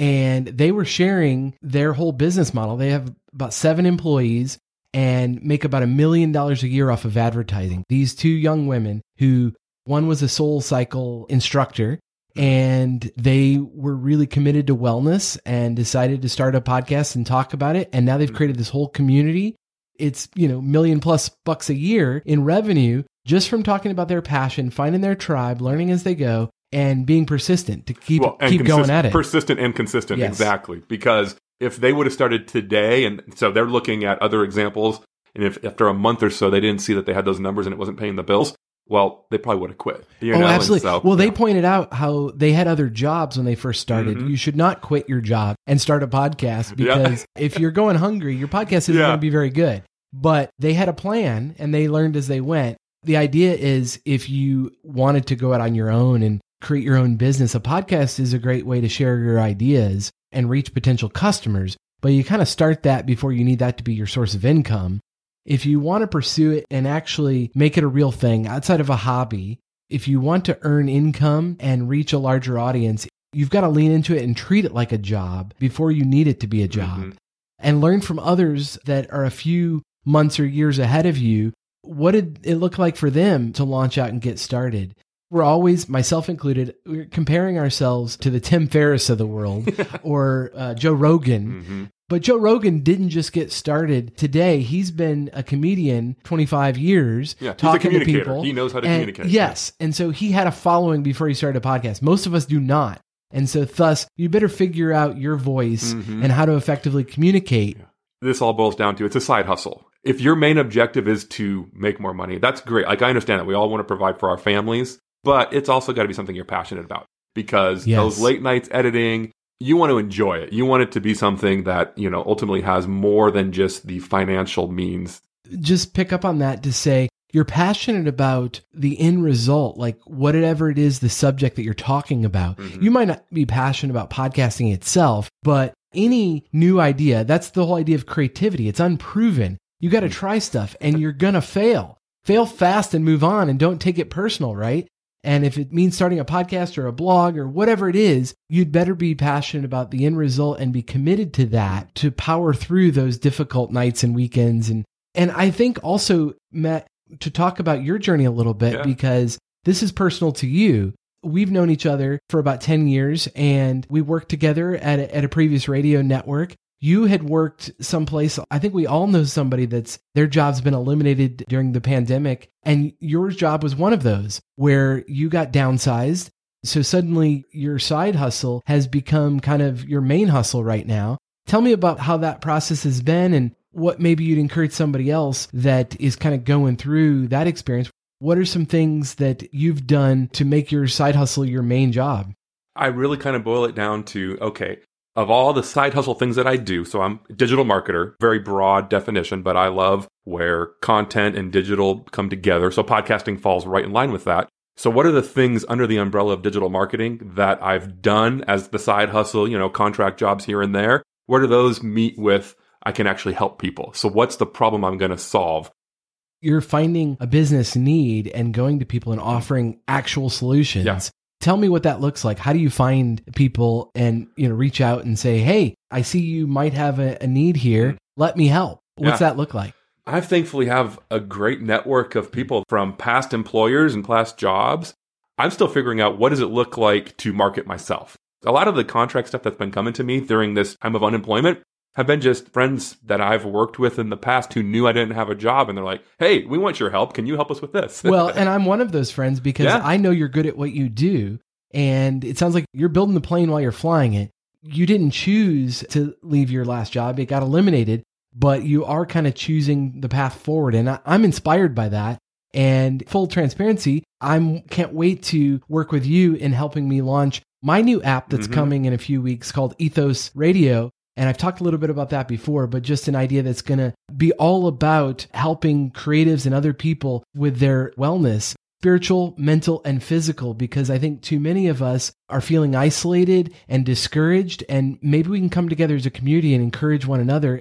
And 0.00 0.48
they 0.48 0.72
were 0.72 0.84
sharing 0.84 1.54
their 1.62 1.92
whole 1.92 2.10
business 2.10 2.52
model. 2.52 2.76
They 2.76 2.90
have 2.90 3.14
about 3.32 3.54
seven 3.54 3.86
employees 3.86 4.58
and 4.94 5.42
make 5.42 5.64
about 5.64 5.82
a 5.82 5.86
million 5.86 6.32
dollars 6.32 6.62
a 6.62 6.68
year 6.68 6.90
off 6.90 7.04
of 7.04 7.16
advertising. 7.16 7.84
These 7.88 8.14
two 8.14 8.28
young 8.28 8.66
women 8.66 9.02
who 9.18 9.52
one 9.84 10.06
was 10.06 10.22
a 10.22 10.28
soul 10.28 10.60
cycle 10.60 11.26
instructor 11.28 11.98
and 12.36 13.10
they 13.16 13.58
were 13.58 13.94
really 13.94 14.26
committed 14.26 14.66
to 14.66 14.76
wellness 14.76 15.38
and 15.44 15.76
decided 15.76 16.22
to 16.22 16.28
start 16.28 16.54
a 16.54 16.60
podcast 16.60 17.14
and 17.14 17.26
talk 17.26 17.52
about 17.52 17.76
it 17.76 17.90
and 17.92 18.06
now 18.06 18.16
they've 18.16 18.32
created 18.32 18.56
this 18.56 18.70
whole 18.70 18.88
community 18.88 19.54
it's 19.98 20.28
you 20.34 20.48
know 20.48 20.60
million 20.60 21.00
plus 21.00 21.30
bucks 21.44 21.68
a 21.68 21.74
year 21.74 22.22
in 22.24 22.44
revenue 22.44 23.02
just 23.26 23.48
from 23.48 23.62
talking 23.62 23.90
about 23.90 24.08
their 24.08 24.22
passion 24.22 24.70
finding 24.70 25.00
their 25.00 25.14
tribe 25.14 25.60
learning 25.60 25.90
as 25.90 26.04
they 26.04 26.14
go 26.14 26.48
and 26.72 27.04
being 27.04 27.26
persistent 27.26 27.86
to 27.86 27.92
keep 27.92 28.22
well, 28.22 28.38
keep 28.48 28.64
going 28.64 28.88
at 28.88 29.04
it 29.04 29.12
persistent 29.12 29.60
and 29.60 29.76
consistent 29.76 30.18
yes. 30.18 30.30
exactly 30.30 30.82
because 30.88 31.36
if 31.62 31.76
they 31.76 31.92
would 31.92 32.06
have 32.06 32.12
started 32.12 32.48
today, 32.48 33.04
and 33.04 33.22
so 33.36 33.50
they're 33.50 33.64
looking 33.64 34.04
at 34.04 34.20
other 34.20 34.42
examples, 34.42 35.00
and 35.34 35.44
if 35.44 35.64
after 35.64 35.86
a 35.86 35.94
month 35.94 36.22
or 36.22 36.30
so 36.30 36.50
they 36.50 36.60
didn't 36.60 36.80
see 36.80 36.94
that 36.94 37.06
they 37.06 37.14
had 37.14 37.24
those 37.24 37.40
numbers 37.40 37.66
and 37.66 37.72
it 37.72 37.78
wasn't 37.78 37.98
paying 37.98 38.16
the 38.16 38.22
bills, 38.22 38.54
well, 38.88 39.26
they 39.30 39.38
probably 39.38 39.60
would 39.60 39.70
have 39.70 39.78
quit. 39.78 40.04
You 40.20 40.32
know? 40.32 40.42
Oh, 40.42 40.48
absolutely. 40.48 40.80
So, 40.80 41.00
well, 41.02 41.18
yeah. 41.18 41.24
they 41.24 41.30
pointed 41.30 41.64
out 41.64 41.94
how 41.94 42.32
they 42.34 42.52
had 42.52 42.66
other 42.66 42.88
jobs 42.88 43.36
when 43.36 43.46
they 43.46 43.54
first 43.54 43.80
started. 43.80 44.18
Mm-hmm. 44.18 44.28
You 44.28 44.36
should 44.36 44.56
not 44.56 44.82
quit 44.82 45.08
your 45.08 45.20
job 45.20 45.56
and 45.66 45.80
start 45.80 46.02
a 46.02 46.08
podcast 46.08 46.76
because 46.76 47.26
yeah. 47.36 47.42
if 47.42 47.58
you're 47.58 47.70
going 47.70 47.96
hungry, 47.96 48.34
your 48.36 48.48
podcast 48.48 48.88
isn't 48.88 48.94
yeah. 48.94 49.02
going 49.02 49.18
to 49.18 49.18
be 49.18 49.30
very 49.30 49.50
good. 49.50 49.82
But 50.12 50.50
they 50.58 50.74
had 50.74 50.88
a 50.88 50.92
plan 50.92 51.54
and 51.58 51.72
they 51.72 51.88
learned 51.88 52.16
as 52.16 52.28
they 52.28 52.40
went. 52.40 52.76
The 53.04 53.16
idea 53.16 53.54
is 53.54 54.00
if 54.04 54.28
you 54.28 54.72
wanted 54.82 55.26
to 55.28 55.36
go 55.36 55.54
out 55.54 55.60
on 55.60 55.74
your 55.74 55.90
own 55.90 56.22
and 56.22 56.40
create 56.60 56.84
your 56.84 56.96
own 56.96 57.16
business, 57.16 57.54
a 57.54 57.60
podcast 57.60 58.20
is 58.20 58.34
a 58.34 58.38
great 58.38 58.66
way 58.66 58.80
to 58.80 58.88
share 58.88 59.18
your 59.18 59.40
ideas 59.40 60.12
and 60.32 60.50
reach 60.50 60.74
potential 60.74 61.08
customers, 61.08 61.76
but 62.00 62.12
you 62.12 62.24
kind 62.24 62.42
of 62.42 62.48
start 62.48 62.82
that 62.82 63.06
before 63.06 63.32
you 63.32 63.44
need 63.44 63.60
that 63.60 63.78
to 63.78 63.84
be 63.84 63.94
your 63.94 64.06
source 64.06 64.34
of 64.34 64.44
income. 64.44 65.00
If 65.44 65.66
you 65.66 65.80
want 65.80 66.02
to 66.02 66.08
pursue 66.08 66.52
it 66.52 66.66
and 66.70 66.86
actually 66.86 67.50
make 67.54 67.76
it 67.76 67.84
a 67.84 67.88
real 67.88 68.12
thing 68.12 68.46
outside 68.46 68.80
of 68.80 68.90
a 68.90 68.96
hobby, 68.96 69.58
if 69.90 70.08
you 70.08 70.20
want 70.20 70.44
to 70.46 70.58
earn 70.62 70.88
income 70.88 71.56
and 71.60 71.88
reach 71.88 72.12
a 72.12 72.18
larger 72.18 72.58
audience, 72.58 73.06
you've 73.32 73.50
got 73.50 73.62
to 73.62 73.68
lean 73.68 73.92
into 73.92 74.16
it 74.16 74.22
and 74.22 74.36
treat 74.36 74.64
it 74.64 74.74
like 74.74 74.92
a 74.92 74.98
job 74.98 75.54
before 75.58 75.90
you 75.90 76.04
need 76.04 76.28
it 76.28 76.40
to 76.40 76.46
be 76.46 76.62
a 76.62 76.68
job 76.68 76.98
mm-hmm. 76.98 77.10
and 77.58 77.80
learn 77.80 78.00
from 78.00 78.18
others 78.18 78.78
that 78.84 79.12
are 79.12 79.24
a 79.24 79.30
few 79.30 79.82
months 80.04 80.38
or 80.38 80.46
years 80.46 80.78
ahead 80.78 81.06
of 81.06 81.18
you. 81.18 81.52
What 81.82 82.12
did 82.12 82.40
it 82.42 82.56
look 82.56 82.78
like 82.78 82.96
for 82.96 83.10
them 83.10 83.52
to 83.54 83.64
launch 83.64 83.98
out 83.98 84.10
and 84.10 84.20
get 84.20 84.38
started? 84.38 84.94
We're 85.32 85.42
always, 85.42 85.88
myself 85.88 86.28
included, 86.28 86.74
we're 86.84 87.06
comparing 87.06 87.58
ourselves 87.58 88.18
to 88.18 88.28
the 88.28 88.38
Tim 88.38 88.68
Ferriss 88.68 89.08
of 89.08 89.16
the 89.16 89.26
world 89.26 89.66
or 90.02 90.52
uh, 90.54 90.74
Joe 90.74 90.92
Rogan. 90.92 91.46
Mm-hmm. 91.62 91.84
But 92.10 92.20
Joe 92.20 92.36
Rogan 92.36 92.80
didn't 92.80 93.08
just 93.08 93.32
get 93.32 93.50
started 93.50 94.14
today. 94.18 94.60
He's 94.60 94.90
been 94.90 95.30
a 95.32 95.42
comedian 95.42 96.16
25 96.24 96.76
years 96.76 97.34
yeah, 97.40 97.54
talking 97.54 97.92
to 97.92 98.04
people. 98.04 98.42
He 98.42 98.52
knows 98.52 98.72
how 98.74 98.80
to 98.80 98.86
and, 98.86 98.94
communicate. 98.96 99.26
Yes. 99.28 99.72
And 99.80 99.96
so 99.96 100.10
he 100.10 100.30
had 100.32 100.46
a 100.46 100.52
following 100.52 101.02
before 101.02 101.28
he 101.28 101.32
started 101.34 101.64
a 101.64 101.66
podcast. 101.66 102.02
Most 102.02 102.26
of 102.26 102.34
us 102.34 102.44
do 102.44 102.60
not. 102.60 103.00
And 103.30 103.48
so, 103.48 103.64
thus, 103.64 104.06
you 104.18 104.28
better 104.28 104.50
figure 104.50 104.92
out 104.92 105.16
your 105.16 105.36
voice 105.36 105.94
Mhm. 105.94 106.22
and 106.22 106.30
how 106.30 106.44
to 106.44 106.54
effectively 106.56 107.04
communicate. 107.04 107.78
this 108.20 108.42
all 108.42 108.52
boils 108.52 108.76
down 108.76 108.94
to 108.96 109.04
it's 109.06 109.16
a 109.16 109.20
side 109.20 109.46
hustle. 109.46 109.86
If 110.04 110.20
your 110.20 110.36
main 110.36 110.58
objective 110.58 111.08
is 111.08 111.24
to 111.28 111.68
make 111.72 111.98
more 111.98 112.12
money, 112.14 112.38
that's 112.38 112.60
great. 112.60 112.86
Like 112.86 113.00
I 113.02 113.08
understand 113.08 113.40
that 113.40 113.46
we 113.46 113.54
all 113.54 113.68
want 113.70 113.80
to 113.80 113.84
provide 113.84 114.20
for 114.20 114.28
our 114.28 114.36
families, 114.38 115.00
but 115.24 115.52
it's 115.52 115.68
also 115.68 115.92
got 115.92 116.02
to 116.02 116.08
be 116.08 116.14
something 116.14 116.34
you're 116.36 116.44
passionate 116.44 116.84
about 116.84 117.06
because 117.34 117.86
Yes. 117.86 117.98
those 117.98 118.20
late 118.20 118.42
nights 118.42 118.68
editing, 118.72 119.30
you 119.60 119.76
want 119.76 119.90
to 119.90 119.98
enjoy 119.98 120.38
it. 120.38 120.52
You 120.52 120.66
want 120.66 120.82
it 120.82 120.92
to 120.92 121.00
be 121.00 121.14
something 121.14 121.64
that, 121.64 121.96
you 121.96 122.10
know, 122.10 122.24
ultimately 122.26 122.62
has 122.62 122.86
more 122.88 123.30
than 123.30 123.52
just 123.52 123.86
the 123.86 124.00
financial 124.00 124.70
means. 124.70 125.20
Just 125.60 125.94
pick 125.94 126.12
up 126.12 126.24
on 126.24 126.38
that 126.38 126.62
to 126.64 126.72
say 126.72 127.08
you're 127.32 127.44
passionate 127.44 128.06
about 128.08 128.60
the 128.74 128.98
end 129.00 129.22
result, 129.24 129.78
like 129.78 129.98
whatever 130.04 130.68
it 130.68 130.78
is, 130.78 130.98
the 131.00 131.08
subject 131.08 131.56
that 131.56 131.62
you're 131.62 131.72
talking 131.74 132.24
about. 132.24 132.58
Mhm. 132.58 132.82
You 132.82 132.90
might 132.90 133.08
not 133.08 133.24
be 133.32 133.46
passionate 133.46 133.92
about 133.92 134.10
podcasting 134.10 134.72
itself, 134.74 135.30
but 135.42 135.72
any 135.94 136.44
new 136.52 136.80
idea, 136.80 137.24
that's 137.24 137.50
the 137.50 137.64
whole 137.66 137.76
idea 137.76 137.94
of 137.96 138.06
creativity. 138.06 138.68
It's 138.68 138.80
unproven. 138.80 139.58
You 139.80 139.90
got 139.90 140.00
to 140.00 140.08
try 140.08 140.38
stuff 140.38 140.74
and 140.80 140.98
you're 140.98 141.12
going 141.12 141.34
to 141.34 141.40
fail. 141.40 141.98
Fail 142.24 142.46
fast 142.46 142.94
and 142.94 143.04
move 143.04 143.24
on 143.24 143.48
and 143.48 143.58
don't 143.58 143.80
take 143.80 143.98
it 143.98 144.10
personal, 144.10 144.54
right? 144.54 144.86
And 145.24 145.44
if 145.44 145.56
it 145.56 145.72
means 145.72 145.94
starting 145.94 146.18
a 146.18 146.24
podcast 146.24 146.76
or 146.76 146.86
a 146.86 146.92
blog 146.92 147.36
or 147.38 147.46
whatever 147.48 147.88
it 147.88 147.94
is, 147.96 148.34
you'd 148.48 148.72
better 148.72 148.94
be 148.94 149.14
passionate 149.14 149.64
about 149.64 149.90
the 149.90 150.04
end 150.04 150.18
result 150.18 150.58
and 150.58 150.72
be 150.72 150.82
committed 150.82 151.32
to 151.34 151.46
that 151.46 151.94
to 151.96 152.10
power 152.10 152.52
through 152.52 152.90
those 152.90 153.18
difficult 153.18 153.70
nights 153.70 154.02
and 154.02 154.14
weekends. 154.14 154.68
And, 154.68 154.84
and 155.14 155.30
I 155.30 155.50
think 155.50 155.78
also, 155.84 156.34
Matt, 156.50 156.86
to 157.20 157.30
talk 157.30 157.60
about 157.60 157.82
your 157.84 157.98
journey 157.98 158.24
a 158.24 158.30
little 158.30 158.54
bit, 158.54 158.74
Yeah. 158.74 158.82
because 158.82 159.38
this 159.64 159.82
is 159.82 159.92
personal 159.92 160.32
to 160.32 160.46
you. 160.48 160.92
We've 161.22 161.52
known 161.52 161.70
each 161.70 161.86
other 161.86 162.18
for 162.30 162.40
about 162.40 162.60
10 162.60 162.88
years 162.88 163.28
and 163.36 163.86
we 163.88 164.00
worked 164.00 164.28
together 164.28 164.74
at 164.74 164.98
a, 164.98 165.14
at 165.14 165.24
a 165.24 165.28
previous 165.28 165.68
radio 165.68 166.02
network. 166.02 166.54
You 166.82 167.04
had 167.04 167.22
worked 167.22 167.70
someplace. 167.80 168.40
I 168.50 168.58
think 168.58 168.74
we 168.74 168.88
all 168.88 169.06
know 169.06 169.22
somebody 169.22 169.66
that's 169.66 170.00
their 170.16 170.26
job's 170.26 170.60
been 170.60 170.74
eliminated 170.74 171.44
during 171.48 171.70
the 171.70 171.80
pandemic. 171.80 172.50
And 172.64 172.92
your 172.98 173.28
job 173.28 173.62
was 173.62 173.76
one 173.76 173.92
of 173.92 174.02
those 174.02 174.40
where 174.56 175.04
you 175.06 175.28
got 175.28 175.52
downsized. 175.52 176.30
So 176.64 176.82
suddenly 176.82 177.44
your 177.52 177.78
side 177.78 178.16
hustle 178.16 178.64
has 178.66 178.88
become 178.88 179.38
kind 179.38 179.62
of 179.62 179.88
your 179.88 180.00
main 180.00 180.26
hustle 180.26 180.64
right 180.64 180.84
now. 180.84 181.18
Tell 181.46 181.60
me 181.60 181.70
about 181.70 182.00
how 182.00 182.16
that 182.16 182.40
process 182.40 182.82
has 182.82 183.00
been 183.00 183.32
and 183.32 183.54
what 183.70 184.00
maybe 184.00 184.24
you'd 184.24 184.38
encourage 184.38 184.72
somebody 184.72 185.08
else 185.08 185.46
that 185.52 185.94
is 186.00 186.16
kind 186.16 186.34
of 186.34 186.44
going 186.44 186.76
through 186.76 187.28
that 187.28 187.46
experience. 187.46 187.92
What 188.18 188.38
are 188.38 188.44
some 188.44 188.66
things 188.66 189.14
that 189.16 189.54
you've 189.54 189.86
done 189.86 190.30
to 190.32 190.44
make 190.44 190.72
your 190.72 190.88
side 190.88 191.14
hustle 191.14 191.44
your 191.44 191.62
main 191.62 191.92
job? 191.92 192.32
I 192.74 192.86
really 192.86 193.18
kind 193.18 193.36
of 193.36 193.44
boil 193.44 193.66
it 193.66 193.76
down 193.76 194.02
to 194.06 194.36
okay, 194.40 194.78
of 195.14 195.30
all 195.30 195.52
the 195.52 195.62
side 195.62 195.94
hustle 195.94 196.14
things 196.14 196.36
that 196.36 196.46
I 196.46 196.56
do, 196.56 196.84
so 196.84 197.02
I'm 197.02 197.20
a 197.28 197.32
digital 197.34 197.64
marketer, 197.64 198.14
very 198.20 198.38
broad 198.38 198.88
definition, 198.88 199.42
but 199.42 199.56
I 199.56 199.68
love 199.68 200.08
where 200.24 200.66
content 200.80 201.36
and 201.36 201.52
digital 201.52 202.00
come 202.12 202.30
together. 202.30 202.70
So 202.70 202.82
podcasting 202.82 203.40
falls 203.40 203.66
right 203.66 203.84
in 203.84 203.92
line 203.92 204.12
with 204.12 204.24
that. 204.24 204.48
So 204.76 204.88
what 204.88 205.04
are 205.04 205.12
the 205.12 205.22
things 205.22 205.64
under 205.68 205.86
the 205.86 205.98
umbrella 205.98 206.32
of 206.32 206.42
digital 206.42 206.70
marketing 206.70 207.32
that 207.34 207.62
I've 207.62 208.00
done 208.00 208.42
as 208.48 208.68
the 208.68 208.78
side 208.78 209.10
hustle, 209.10 209.46
you 209.46 209.58
know, 209.58 209.68
contract 209.68 210.18
jobs 210.18 210.46
here 210.46 210.62
and 210.62 210.74
there? 210.74 211.02
Where 211.26 211.40
do 211.40 211.46
those 211.46 211.82
meet 211.82 212.18
with 212.18 212.54
I 212.82 212.92
can 212.92 213.06
actually 213.06 213.34
help 213.34 213.60
people? 213.60 213.92
So 213.92 214.08
what's 214.08 214.36
the 214.36 214.46
problem 214.46 214.84
I'm 214.84 214.96
going 214.98 215.10
to 215.10 215.18
solve? 215.18 215.70
You're 216.40 216.62
finding 216.62 217.16
a 217.20 217.26
business 217.26 217.76
need 217.76 218.28
and 218.28 218.52
going 218.52 218.80
to 218.80 218.86
people 218.86 219.12
and 219.12 219.20
offering 219.20 219.78
actual 219.86 220.30
solutions. 220.30 220.86
Yeah. 220.86 221.00
Tell 221.42 221.56
me 221.58 221.68
what 221.68 221.82
that 221.82 222.00
looks 222.00 222.24
like. 222.24 222.38
How 222.38 222.52
do 222.52 222.58
you 222.60 222.70
find 222.70 223.20
people 223.34 223.90
and, 223.94 224.28
you 224.36 224.48
know, 224.48 224.54
reach 224.54 224.80
out 224.80 225.04
and 225.04 225.18
say, 225.18 225.40
Hey, 225.40 225.74
I 225.90 226.02
see 226.02 226.20
you 226.20 226.46
might 226.46 226.72
have 226.72 226.98
a, 227.00 227.18
a 227.20 227.26
need 227.26 227.56
here. 227.56 227.88
Mm-hmm. 227.88 227.96
Let 228.16 228.36
me 228.36 228.46
help. 228.46 228.78
What's 228.96 229.20
Yeah. 229.20 229.30
that 229.30 229.36
look 229.36 229.52
like? 229.52 229.74
I 230.06 230.20
thankfully 230.20 230.66
have 230.66 230.98
a 231.10 231.18
great 231.20 231.60
network 231.60 232.14
of 232.14 232.30
people 232.32 232.64
from 232.68 232.96
past 232.96 233.34
employers 233.34 233.92
and 233.94 234.06
past 234.06 234.38
jobs. 234.38 234.94
I'm 235.36 235.50
still 235.50 235.68
figuring 235.68 236.00
out 236.00 236.16
what 236.18 236.28
does 236.30 236.40
it 236.40 236.46
look 236.46 236.76
like 236.78 237.16
to 237.18 237.32
market 237.32 237.66
myself. 237.66 238.16
A 238.44 238.52
lot 238.52 238.68
of 238.68 238.74
the 238.76 238.84
contract 238.84 239.28
stuff 239.28 239.42
that's 239.42 239.56
been 239.56 239.70
coming 239.72 239.92
to 239.94 240.04
me 240.04 240.20
during 240.20 240.54
this 240.54 240.76
time 240.76 240.94
of 240.94 241.02
unemployment 241.04 241.60
have 241.94 242.06
been 242.06 242.20
just 242.20 242.48
friends 242.48 242.96
that 243.04 243.20
I've 243.20 243.44
worked 243.44 243.78
with 243.78 243.98
in 243.98 244.08
the 244.10 244.16
past 244.16 244.52
who 244.54 244.62
knew 244.62 244.86
I 244.86 244.92
didn't 244.92 245.14
have 245.14 245.28
a 245.30 245.34
job 245.34 245.68
and 245.68 245.76
they're 245.76 245.84
like, 245.84 246.02
"Hey, 246.18 246.44
we 246.44 246.56
want 246.58 246.80
your 246.80 246.90
help. 246.90 247.14
Can 247.14 247.26
you 247.26 247.34
help 247.36 247.50
us 247.50 247.60
with 247.60 247.72
this?" 247.72 248.02
well, 248.04 248.28
and 248.28 248.48
I'm 248.48 248.64
one 248.64 248.80
of 248.80 248.92
those 248.92 249.10
friends 249.10 249.40
because 249.40 249.66
Yeah. 249.66 249.80
I 249.84 249.96
know 249.98 250.10
you're 250.10 250.28
good 250.28 250.46
at 250.46 250.56
what 250.56 250.72
you 250.72 250.88
do. 250.88 251.38
And 251.74 252.22
it 252.24 252.36
sounds 252.38 252.54
like 252.54 252.66
you're 252.74 252.88
building 252.90 253.14
the 253.14 253.20
plane 253.20 253.50
while 253.50 253.60
you're 253.60 253.72
flying 253.72 254.12
it. 254.14 254.30
You 254.62 254.84
didn't 254.86 255.12
choose 255.12 255.84
to 255.90 256.14
leave 256.22 256.50
your 256.50 256.64
last 256.64 256.92
job, 256.92 257.18
it 257.18 257.26
got 257.26 257.42
eliminated, 257.42 258.02
but 258.34 258.62
you 258.64 258.84
are 258.84 259.06
kind 259.06 259.26
of 259.26 259.34
choosing 259.34 260.00
the 260.02 260.08
path 260.08 260.34
forward. 260.40 260.74
And 260.74 260.88
I, 260.90 260.98
I'm 261.06 261.24
inspired 261.24 261.74
by 261.74 261.88
that. 261.88 262.18
And 262.54 263.02
full 263.08 263.26
transparency, 263.26 264.04
I 264.20 264.62
can't 264.68 264.92
wait 264.92 265.22
to 265.24 265.60
work 265.68 265.90
with 265.90 266.04
you 266.04 266.34
in 266.34 266.52
helping 266.52 266.86
me 266.88 267.00
launch 267.00 267.40
my 267.62 267.80
new 267.80 268.02
app 268.02 268.28
that's 268.28 268.46
Mhm. 268.48 268.52
coming 268.52 268.84
in 268.84 268.92
a 268.92 268.98
few 268.98 269.22
weeks 269.22 269.50
called 269.50 269.74
Ethos 269.78 270.30
Radio. 270.34 270.90
And 271.16 271.28
I've 271.28 271.38
talked 271.38 271.60
a 271.60 271.64
little 271.64 271.78
bit 271.78 271.90
about 271.90 272.10
that 272.10 272.28
before, 272.28 272.66
but 272.66 272.82
just 272.82 273.08
an 273.08 273.16
idea 273.16 273.42
that's 273.42 273.62
going 273.62 273.78
to 273.78 273.92
be 274.16 274.32
all 274.32 274.66
about 274.66 275.26
helping 275.34 275.90
creatives 275.90 276.46
and 276.46 276.54
other 276.54 276.72
people 276.72 277.22
with 277.34 277.58
their 277.58 277.92
wellness, 277.98 278.54
spiritual, 278.80 279.34
mental, 279.36 279.82
and 279.84 280.02
physical, 280.02 280.54
because 280.54 280.88
I 280.90 280.98
think 280.98 281.20
too 281.20 281.38
many 281.38 281.68
of 281.68 281.82
us 281.82 282.12
are 282.30 282.40
feeling 282.40 282.74
isolated 282.74 283.54
and 283.68 283.84
discouraged. 283.84 284.64
And 284.68 284.98
maybe 285.02 285.28
we 285.28 285.38
can 285.38 285.50
come 285.50 285.68
together 285.68 285.96
as 285.96 286.06
a 286.06 286.10
community 286.10 286.54
and 286.54 286.62
encourage 286.62 287.06
one 287.06 287.20
another. 287.20 287.60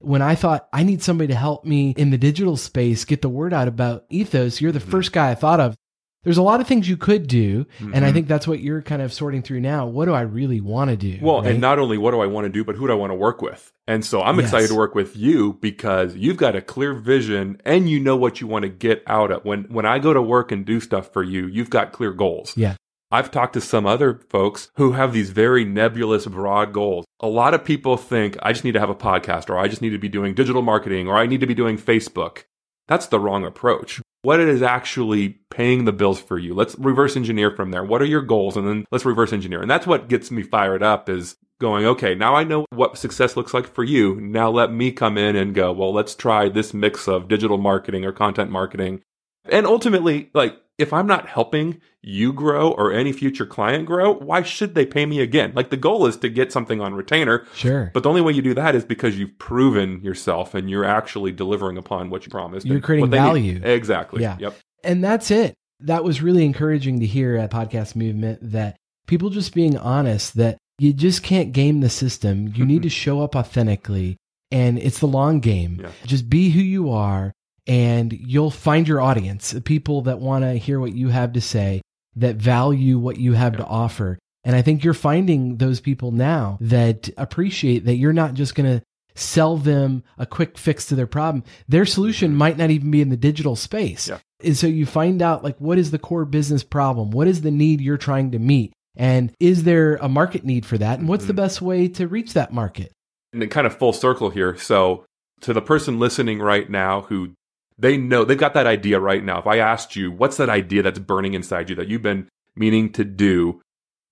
When 0.00 0.22
I 0.22 0.34
thought 0.34 0.68
I 0.72 0.82
need 0.82 1.02
somebody 1.02 1.28
to 1.28 1.38
help 1.38 1.64
me 1.64 1.94
in 1.96 2.10
the 2.10 2.18
digital 2.18 2.56
space 2.56 3.04
get 3.04 3.22
the 3.22 3.28
word 3.28 3.52
out 3.52 3.68
about 3.68 4.06
ethos, 4.10 4.60
you're 4.60 4.72
the 4.72 4.80
first 4.80 5.12
guy 5.12 5.30
I 5.30 5.34
thought 5.34 5.60
of. 5.60 5.74
There's 6.24 6.36
a 6.38 6.42
lot 6.42 6.60
of 6.60 6.66
things 6.66 6.88
you 6.88 6.96
could 6.96 7.26
do. 7.28 7.64
And 7.80 8.04
I 8.04 8.10
Mhm. 8.10 8.12
think 8.12 8.28
that's 8.28 8.46
what 8.48 8.60
you're 8.60 8.82
kind 8.82 9.00
of 9.00 9.12
sorting 9.12 9.40
through 9.42 9.60
now. 9.60 9.86
What 9.86 10.06
do 10.06 10.12
I 10.14 10.22
really 10.22 10.60
want 10.60 10.90
to 10.90 10.96
do? 10.96 11.18
Well, 11.22 11.42
right? 11.42 11.52
and 11.52 11.60
not 11.60 11.78
only 11.78 11.96
what 11.96 12.10
do 12.10 12.20
I 12.20 12.26
want 12.26 12.44
to 12.46 12.48
do, 12.52 12.64
but 12.64 12.74
who 12.74 12.86
do 12.88 12.92
I 12.92 12.96
want 12.96 13.12
to 13.12 13.14
work 13.16 13.40
with? 13.40 13.72
And 13.86 14.04
so 14.04 14.20
I'm 14.22 14.36
Yes. 14.36 14.46
excited 14.48 14.68
to 14.68 14.74
work 14.74 14.94
with 14.94 15.16
you 15.16 15.58
because 15.60 16.16
you've 16.16 16.36
got 16.36 16.56
a 16.56 16.60
clear 16.60 16.92
vision 16.92 17.60
and 17.64 17.88
you 17.88 18.00
know 18.00 18.16
what 18.16 18.40
you 18.40 18.46
want 18.46 18.64
to 18.64 18.68
get 18.68 19.02
out 19.06 19.30
of. 19.30 19.44
When 19.44 19.64
when 19.70 19.86
I 19.86 19.98
go 20.00 20.12
to 20.12 20.20
work 20.20 20.50
and 20.52 20.66
do 20.66 20.80
stuff 20.80 21.12
for 21.12 21.22
you, 21.22 21.46
you've 21.46 21.70
got 21.70 21.92
clear 21.92 22.12
goals. 22.12 22.52
Yeah. 22.56 22.74
I've 23.10 23.30
talked 23.30 23.54
to 23.54 23.60
some 23.62 23.86
other 23.86 24.20
folks 24.28 24.70
who 24.74 24.92
have 24.92 25.14
these 25.14 25.30
very 25.30 25.64
nebulous, 25.64 26.26
broad 26.26 26.74
goals. 26.74 27.06
A 27.20 27.26
lot 27.28 27.54
of 27.54 27.64
people 27.64 27.96
think 27.96 28.36
I 28.42 28.52
just 28.52 28.64
need 28.64 28.72
to 28.74 28.80
have 28.80 28.90
a 28.90 28.94
podcast 28.94 29.48
or 29.48 29.56
I 29.56 29.66
just 29.68 29.80
need 29.80 29.90
to 29.90 29.98
be 29.98 30.10
doing 30.10 30.34
digital 30.34 30.60
marketing 30.60 31.08
or 31.08 31.16
I 31.16 31.24
need 31.26 31.40
to 31.40 31.46
be 31.46 31.54
doing 31.54 31.78
Facebook. 31.78 32.42
That's 32.86 33.06
the 33.06 33.18
wrong 33.20 33.46
approach. 33.46 34.02
What 34.22 34.40
it 34.40 34.48
is 34.48 34.62
actually 34.62 35.38
paying 35.50 35.84
the 35.84 35.92
bills 35.92 36.20
for 36.20 36.38
you. 36.38 36.54
Let's 36.54 36.76
reverse 36.78 37.16
engineer 37.16 37.50
from 37.50 37.70
there. 37.70 37.84
What 37.84 38.02
are 38.02 38.06
your 38.06 38.22
goals? 38.22 38.56
And 38.56 38.66
then 38.66 38.84
let's 38.90 39.04
reverse 39.04 39.32
engineer. 39.32 39.62
And 39.62 39.70
that's 39.70 39.86
what 39.86 40.08
gets 40.08 40.30
me 40.30 40.42
fired 40.42 40.82
up 40.82 41.08
is 41.08 41.36
going, 41.60 41.84
okay, 41.86 42.14
now 42.14 42.34
I 42.34 42.44
know 42.44 42.66
what 42.70 42.98
success 42.98 43.36
looks 43.36 43.54
like 43.54 43.66
for 43.66 43.84
you. 43.84 44.20
Now 44.20 44.50
let 44.50 44.72
me 44.72 44.92
come 44.92 45.18
in 45.18 45.36
and 45.36 45.54
go, 45.54 45.72
well, 45.72 45.92
let's 45.92 46.14
try 46.14 46.48
this 46.48 46.74
mix 46.74 47.08
of 47.08 47.28
digital 47.28 47.58
marketing 47.58 48.04
or 48.04 48.12
content 48.12 48.50
marketing. 48.50 49.02
And 49.44 49.66
ultimately, 49.66 50.30
like, 50.34 50.56
if 50.78 50.92
I'm 50.92 51.06
not 51.06 51.28
helping 51.28 51.80
you 52.02 52.32
grow 52.32 52.70
or 52.70 52.92
any 52.92 53.12
future 53.12 53.44
client 53.44 53.84
grow, 53.84 54.14
why 54.14 54.42
should 54.42 54.74
they 54.74 54.86
pay 54.86 55.04
me 55.04 55.20
again? 55.20 55.52
Like, 55.54 55.70
the 55.70 55.76
goal 55.76 56.06
is 56.06 56.16
to 56.18 56.28
get 56.28 56.52
something 56.52 56.80
on 56.80 56.94
retainer. 56.94 57.46
Sure. 57.54 57.90
But 57.92 58.04
the 58.04 58.08
only 58.08 58.20
way 58.22 58.32
you 58.32 58.42
do 58.42 58.54
that 58.54 58.76
is 58.76 58.84
because 58.84 59.18
you've 59.18 59.36
proven 59.38 60.00
yourself 60.02 60.54
and 60.54 60.70
you're 60.70 60.84
actually 60.84 61.32
delivering 61.32 61.76
upon 61.76 62.10
what 62.10 62.24
you 62.24 62.30
promised. 62.30 62.66
You're 62.66 62.80
creating 62.80 63.10
they 63.10 63.18
need. 63.18 63.24
value. 63.24 63.60
Exactly. 63.64 64.22
Yeah. 64.22 64.36
Yep. 64.38 64.56
And 64.84 65.02
that's 65.02 65.30
it. 65.32 65.54
That 65.80 66.04
was 66.04 66.22
really 66.22 66.44
encouraging 66.44 67.00
to 67.00 67.06
hear 67.06 67.36
at 67.36 67.50
Podcast 67.50 67.96
Movement 67.96 68.38
that 68.52 68.76
people 69.06 69.30
just 69.30 69.54
being 69.54 69.76
honest 69.76 70.36
that 70.36 70.58
you 70.78 70.92
just 70.92 71.24
can't 71.24 71.52
game 71.52 71.80
the 71.80 71.90
system. 71.90 72.52
You 72.54 72.64
need 72.64 72.76
mm-hmm. 72.76 72.82
to 72.84 72.90
show 72.90 73.20
up 73.20 73.34
authentically 73.34 74.16
and 74.50 74.78
it's 74.78 75.00
the 75.00 75.06
long 75.06 75.40
game. 75.40 75.80
Yeah. 75.82 75.90
Just 76.06 76.30
be 76.30 76.50
who 76.50 76.60
you 76.60 76.90
are 76.90 77.32
and 77.68 78.12
you'll 78.12 78.50
find 78.50 78.88
your 78.88 79.00
audience, 79.00 79.54
people 79.64 80.02
that 80.02 80.18
want 80.18 80.42
to 80.42 80.54
hear 80.54 80.80
what 80.80 80.94
you 80.94 81.08
have 81.08 81.34
to 81.34 81.40
say, 81.40 81.82
that 82.16 82.36
value 82.36 82.98
what 82.98 83.18
you 83.18 83.34
have 83.34 83.58
to 83.58 83.66
offer. 83.66 84.18
And 84.42 84.56
I 84.56 84.62
think 84.62 84.82
you're 84.82 84.94
finding 84.94 85.58
those 85.58 85.78
people 85.78 86.10
now 86.10 86.56
that 86.62 87.10
appreciate 87.18 87.84
that 87.84 87.96
you're 87.96 88.14
not 88.14 88.34
just 88.34 88.54
going 88.54 88.78
to 88.78 88.82
sell 89.14 89.56
them 89.56 90.02
a 90.16 90.24
quick 90.24 90.56
fix 90.56 90.86
to 90.86 90.94
their 90.94 91.06
problem. 91.06 91.44
Their 91.68 91.84
solution 91.84 92.34
might 92.34 92.56
not 92.56 92.70
even 92.70 92.90
be 92.90 93.02
in 93.02 93.10
the 93.10 93.16
digital 93.16 93.56
space. 93.56 94.08
Yeah. 94.08 94.18
And 94.42 94.56
so 94.56 94.66
you 94.66 94.86
find 94.86 95.20
out 95.20 95.44
like 95.44 95.58
what 95.58 95.76
is 95.76 95.90
the 95.90 95.98
core 95.98 96.24
business 96.24 96.62
problem? 96.62 97.10
What 97.10 97.28
is 97.28 97.42
the 97.42 97.50
need 97.50 97.80
you're 97.80 97.96
trying 97.98 98.30
to 98.30 98.38
meet? 98.38 98.72
And 98.96 99.32
is 99.40 99.64
there 99.64 99.96
a 99.96 100.08
market 100.08 100.44
need 100.44 100.64
for 100.64 100.78
that? 100.78 101.00
And 101.00 101.08
what's 101.08 101.26
the 101.26 101.32
Mhm. 101.32 101.36
best 101.36 101.60
way 101.60 101.88
to 101.88 102.08
reach 102.08 102.32
that 102.32 102.52
market? 102.52 102.92
And 103.32 103.50
kind 103.50 103.66
of 103.66 103.76
full 103.76 103.92
circle 103.92 104.30
here. 104.30 104.56
So 104.56 105.04
to 105.42 105.52
the 105.52 105.60
person 105.60 105.98
listening 105.98 106.38
right 106.38 106.70
now 106.70 107.02
who 107.02 107.30
they 107.78 107.96
know 107.96 108.24
they've 108.24 108.36
got 108.36 108.54
that 108.54 108.66
idea 108.66 108.98
right 109.00 109.24
now. 109.24 109.38
If 109.38 109.46
I 109.46 109.58
asked 109.58 109.96
you, 109.96 110.10
what's 110.10 110.36
that 110.36 110.48
idea 110.48 110.82
that's 110.82 110.98
burning 110.98 111.34
inside 111.34 111.70
you 111.70 111.76
that 111.76 111.88
you've 111.88 112.02
been 112.02 112.28
meaning 112.56 112.92
to 112.92 113.04
do? 113.04 113.60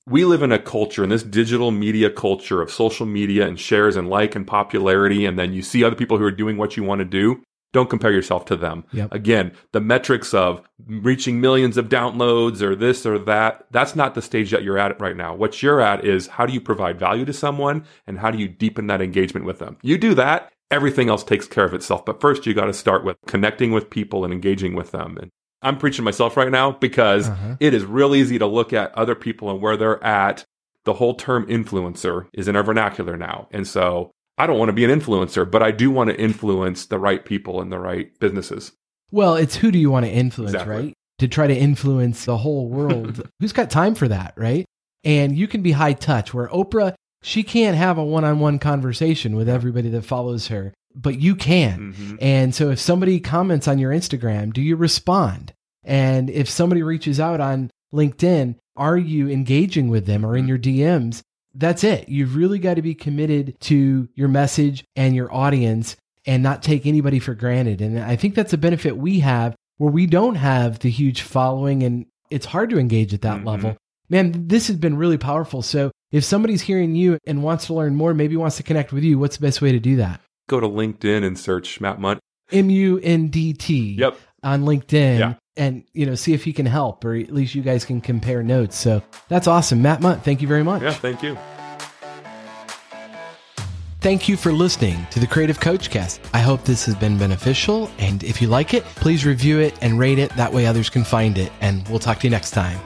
we 0.08 0.24
live 0.24 0.42
in 0.42 0.52
a 0.52 0.58
culture 0.58 1.02
in 1.02 1.10
this 1.10 1.24
digital 1.24 1.72
media 1.72 2.08
culture 2.08 2.62
of 2.62 2.70
social 2.70 3.06
media 3.06 3.46
and 3.46 3.58
shares 3.58 3.96
and 3.96 4.08
like 4.08 4.36
and 4.36 4.46
popularity. 4.46 5.26
And 5.26 5.38
then 5.38 5.52
you 5.52 5.62
see 5.62 5.82
other 5.82 5.96
people 5.96 6.16
who 6.16 6.24
are 6.24 6.30
doing 6.30 6.56
what 6.56 6.76
you 6.76 6.84
want 6.84 7.00
to 7.00 7.04
do. 7.04 7.42
Don't 7.72 7.90
compare 7.90 8.12
yourself 8.12 8.44
to 8.46 8.56
them. 8.56 8.84
Yep. 8.92 9.12
Again, 9.12 9.52
the 9.72 9.80
metrics 9.80 10.32
of 10.32 10.62
reaching 10.86 11.40
millions 11.40 11.76
of 11.76 11.88
downloads 11.88 12.62
or 12.62 12.76
this 12.76 13.04
or 13.04 13.18
that, 13.18 13.66
that's 13.70 13.96
not 13.96 14.14
the 14.14 14.22
stage 14.22 14.52
that 14.52 14.62
you're 14.62 14.78
at 14.78 14.98
right 15.00 15.16
now. 15.16 15.34
What 15.34 15.60
you're 15.62 15.80
at 15.80 16.04
is 16.04 16.28
how 16.28 16.46
do 16.46 16.52
you 16.52 16.60
provide 16.60 16.98
value 16.98 17.24
to 17.24 17.32
someone 17.32 17.84
and 18.06 18.20
how 18.20 18.30
do 18.30 18.38
you 18.38 18.48
deepen 18.48 18.86
that 18.86 19.02
engagement 19.02 19.44
with 19.44 19.58
them? 19.58 19.76
You 19.82 19.98
do 19.98 20.14
that, 20.14 20.52
everything 20.70 21.08
else 21.08 21.22
takes 21.24 21.46
care 21.46 21.64
of 21.64 21.74
itself. 21.74 22.04
But 22.04 22.20
first, 22.20 22.46
you 22.46 22.54
got 22.54 22.66
to 22.66 22.72
start 22.72 23.04
with 23.04 23.16
connecting 23.26 23.72
with 23.72 23.90
people 23.90 24.24
and 24.24 24.32
engaging 24.32 24.74
with 24.74 24.90
them. 24.92 25.16
And 25.20 25.30
I'm 25.62 25.78
preaching 25.78 26.04
myself 26.04 26.36
right 26.36 26.50
now 26.50 26.72
because 26.72 27.28
Uh-huh. 27.28 27.56
it 27.60 27.72
is 27.74 27.84
real 27.84 28.14
easy 28.14 28.38
to 28.38 28.46
look 28.46 28.72
at 28.72 28.94
other 28.94 29.14
people 29.14 29.50
and 29.50 29.60
where 29.60 29.76
they're 29.76 30.02
at. 30.04 30.44
The 30.84 30.94
whole 30.94 31.14
term 31.14 31.46
influencer 31.46 32.26
is 32.32 32.46
in 32.48 32.54
our 32.56 32.62
vernacular 32.62 33.16
now. 33.16 33.48
And 33.50 33.66
so 33.66 34.12
I 34.38 34.46
don't 34.46 34.58
want 34.58 34.68
to 34.68 34.72
be 34.74 34.84
an 34.84 34.90
influencer, 35.00 35.50
but 35.50 35.62
I 35.62 35.70
do 35.72 35.90
want 35.90 36.10
to 36.10 36.20
influence 36.20 36.86
the 36.86 36.98
right 36.98 37.24
people 37.24 37.60
and 37.60 37.72
the 37.72 37.78
right 37.78 38.10
businesses. 38.20 38.72
Well, 39.10 39.34
it's 39.36 39.56
who 39.56 39.70
do 39.72 39.78
you 39.78 39.90
want 39.90 40.04
to 40.06 40.12
influence, 40.12 40.52
Exactly. 40.54 40.76
right? 40.76 40.94
To 41.20 41.28
try 41.28 41.46
to 41.46 41.56
influence 41.56 42.24
the 42.26 42.36
whole 42.36 42.68
world. 42.68 43.28
Who's 43.40 43.52
got 43.52 43.70
time 43.70 43.94
for 43.94 44.06
that, 44.08 44.34
right? 44.36 44.64
And 45.04 45.36
you 45.36 45.48
can 45.48 45.62
be 45.62 45.72
high 45.72 45.94
touch 45.94 46.34
where 46.34 46.48
Oprah, 46.48 46.94
she 47.22 47.42
can't 47.42 47.76
have 47.76 47.98
a 47.98 48.04
one 48.04 48.24
on 48.24 48.38
one 48.40 48.58
conversation 48.58 49.34
with 49.36 49.48
everybody 49.48 49.88
that 49.90 50.04
follows 50.04 50.48
her, 50.48 50.72
but 50.94 51.20
you 51.20 51.34
can. 51.34 51.92
Mhm. 51.94 52.18
And 52.20 52.54
so 52.54 52.70
if 52.70 52.78
somebody 52.78 53.20
comments 53.20 53.66
on 53.68 53.78
your 53.78 53.92
Instagram, 53.92 54.52
do 54.52 54.62
you 54.62 54.76
respond? 54.76 55.52
And 55.84 56.28
if 56.30 56.48
somebody 56.48 56.82
reaches 56.82 57.18
out 57.20 57.40
on 57.40 57.70
LinkedIn, 57.94 58.56
are 58.76 58.98
you 58.98 59.28
engaging 59.28 59.88
with 59.88 60.06
them 60.06 60.24
or 60.24 60.36
in 60.36 60.46
your 60.48 60.58
DMs? 60.58 61.22
That's 61.54 61.84
it. 61.84 62.08
You've 62.08 62.36
really 62.36 62.58
got 62.58 62.74
to 62.74 62.82
be 62.82 62.94
committed 62.94 63.54
to 63.60 64.08
your 64.14 64.28
message 64.28 64.84
and 64.94 65.14
your 65.16 65.32
audience 65.34 65.96
and 66.26 66.42
not 66.42 66.62
take 66.62 66.86
anybody 66.86 67.18
for 67.18 67.34
granted. 67.34 67.80
And 67.80 67.98
I 67.98 68.16
think 68.16 68.34
that's 68.34 68.52
a 68.52 68.58
benefit 68.58 68.96
we 68.98 69.20
have 69.20 69.54
where 69.78 69.92
we 69.92 70.06
don't 70.06 70.34
have 70.34 70.80
the 70.80 70.90
huge 70.90 71.22
following 71.22 71.82
and 71.82 72.04
it's 72.30 72.46
hard 72.46 72.68
to 72.70 72.78
engage 72.78 73.14
at 73.14 73.22
that 73.22 73.40
Mhm. 73.40 73.46
level. 73.46 73.76
Man, 74.10 74.48
this 74.48 74.66
has 74.66 74.76
been 74.76 74.96
really 74.96 75.18
powerful. 75.18 75.62
So 75.62 75.90
if 76.12 76.24
somebody's 76.24 76.62
hearing 76.62 76.94
you 76.94 77.18
and 77.26 77.42
wants 77.42 77.66
to 77.66 77.74
learn 77.74 77.94
more, 77.96 78.14
maybe 78.14 78.36
wants 78.36 78.56
to 78.58 78.62
connect 78.62 78.92
with 78.92 79.02
you, 79.04 79.18
what's 79.18 79.36
the 79.36 79.42
best 79.46 79.60
way 79.60 79.72
to 79.72 79.80
do 79.80 79.96
that? 79.96 80.20
Go 80.48 80.60
to 80.60 80.68
LinkedIn 80.68 81.24
and 81.24 81.38
search 81.38 81.80
Matt 81.80 82.00
Mundt. 82.00 82.20
M 82.52 82.70
U 82.70 83.00
N 83.02 83.26
D 83.28 83.52
T 83.52 83.94
Yep. 83.98 84.16
on 84.44 84.62
LinkedIn 84.62 85.18
Yeah. 85.18 85.34
and 85.56 85.82
you 85.92 86.06
know 86.06 86.14
see 86.14 86.32
if 86.32 86.44
he 86.44 86.52
can 86.52 86.66
help 86.66 87.04
or 87.04 87.14
at 87.16 87.32
least 87.34 87.56
you 87.56 87.62
guys 87.62 87.84
can 87.84 88.00
compare 88.00 88.44
notes. 88.44 88.76
So 88.76 89.02
that's 89.28 89.48
awesome. 89.48 89.82
Matt 89.82 90.00
Mundt, 90.00 90.22
thank 90.22 90.40
you 90.42 90.46
very 90.46 90.62
much. 90.62 90.82
Yeah, 90.82 90.92
thank 90.92 91.22
you. 91.24 91.36
Thank 94.00 94.28
you 94.28 94.36
for 94.36 94.52
listening 94.52 95.04
to 95.10 95.18
the 95.18 95.26
Creative 95.26 95.58
Coach 95.58 95.90
Cast. 95.90 96.20
I 96.32 96.38
hope 96.38 96.62
this 96.62 96.86
has 96.86 96.94
been 96.94 97.18
beneficial 97.18 97.90
and 97.98 98.22
if 98.22 98.40
you 98.40 98.46
like 98.46 98.72
it, 98.72 98.84
please 98.84 99.26
review 99.26 99.58
it 99.58 99.76
and 99.82 99.98
rate 99.98 100.20
it 100.20 100.30
that 100.36 100.52
way 100.52 100.66
others 100.66 100.88
can 100.88 101.02
find 101.02 101.36
it 101.38 101.50
and 101.60 101.86
we'll 101.88 101.98
talk 101.98 102.20
to 102.20 102.26
you 102.28 102.30
next 102.30 102.52
time. 102.52 102.78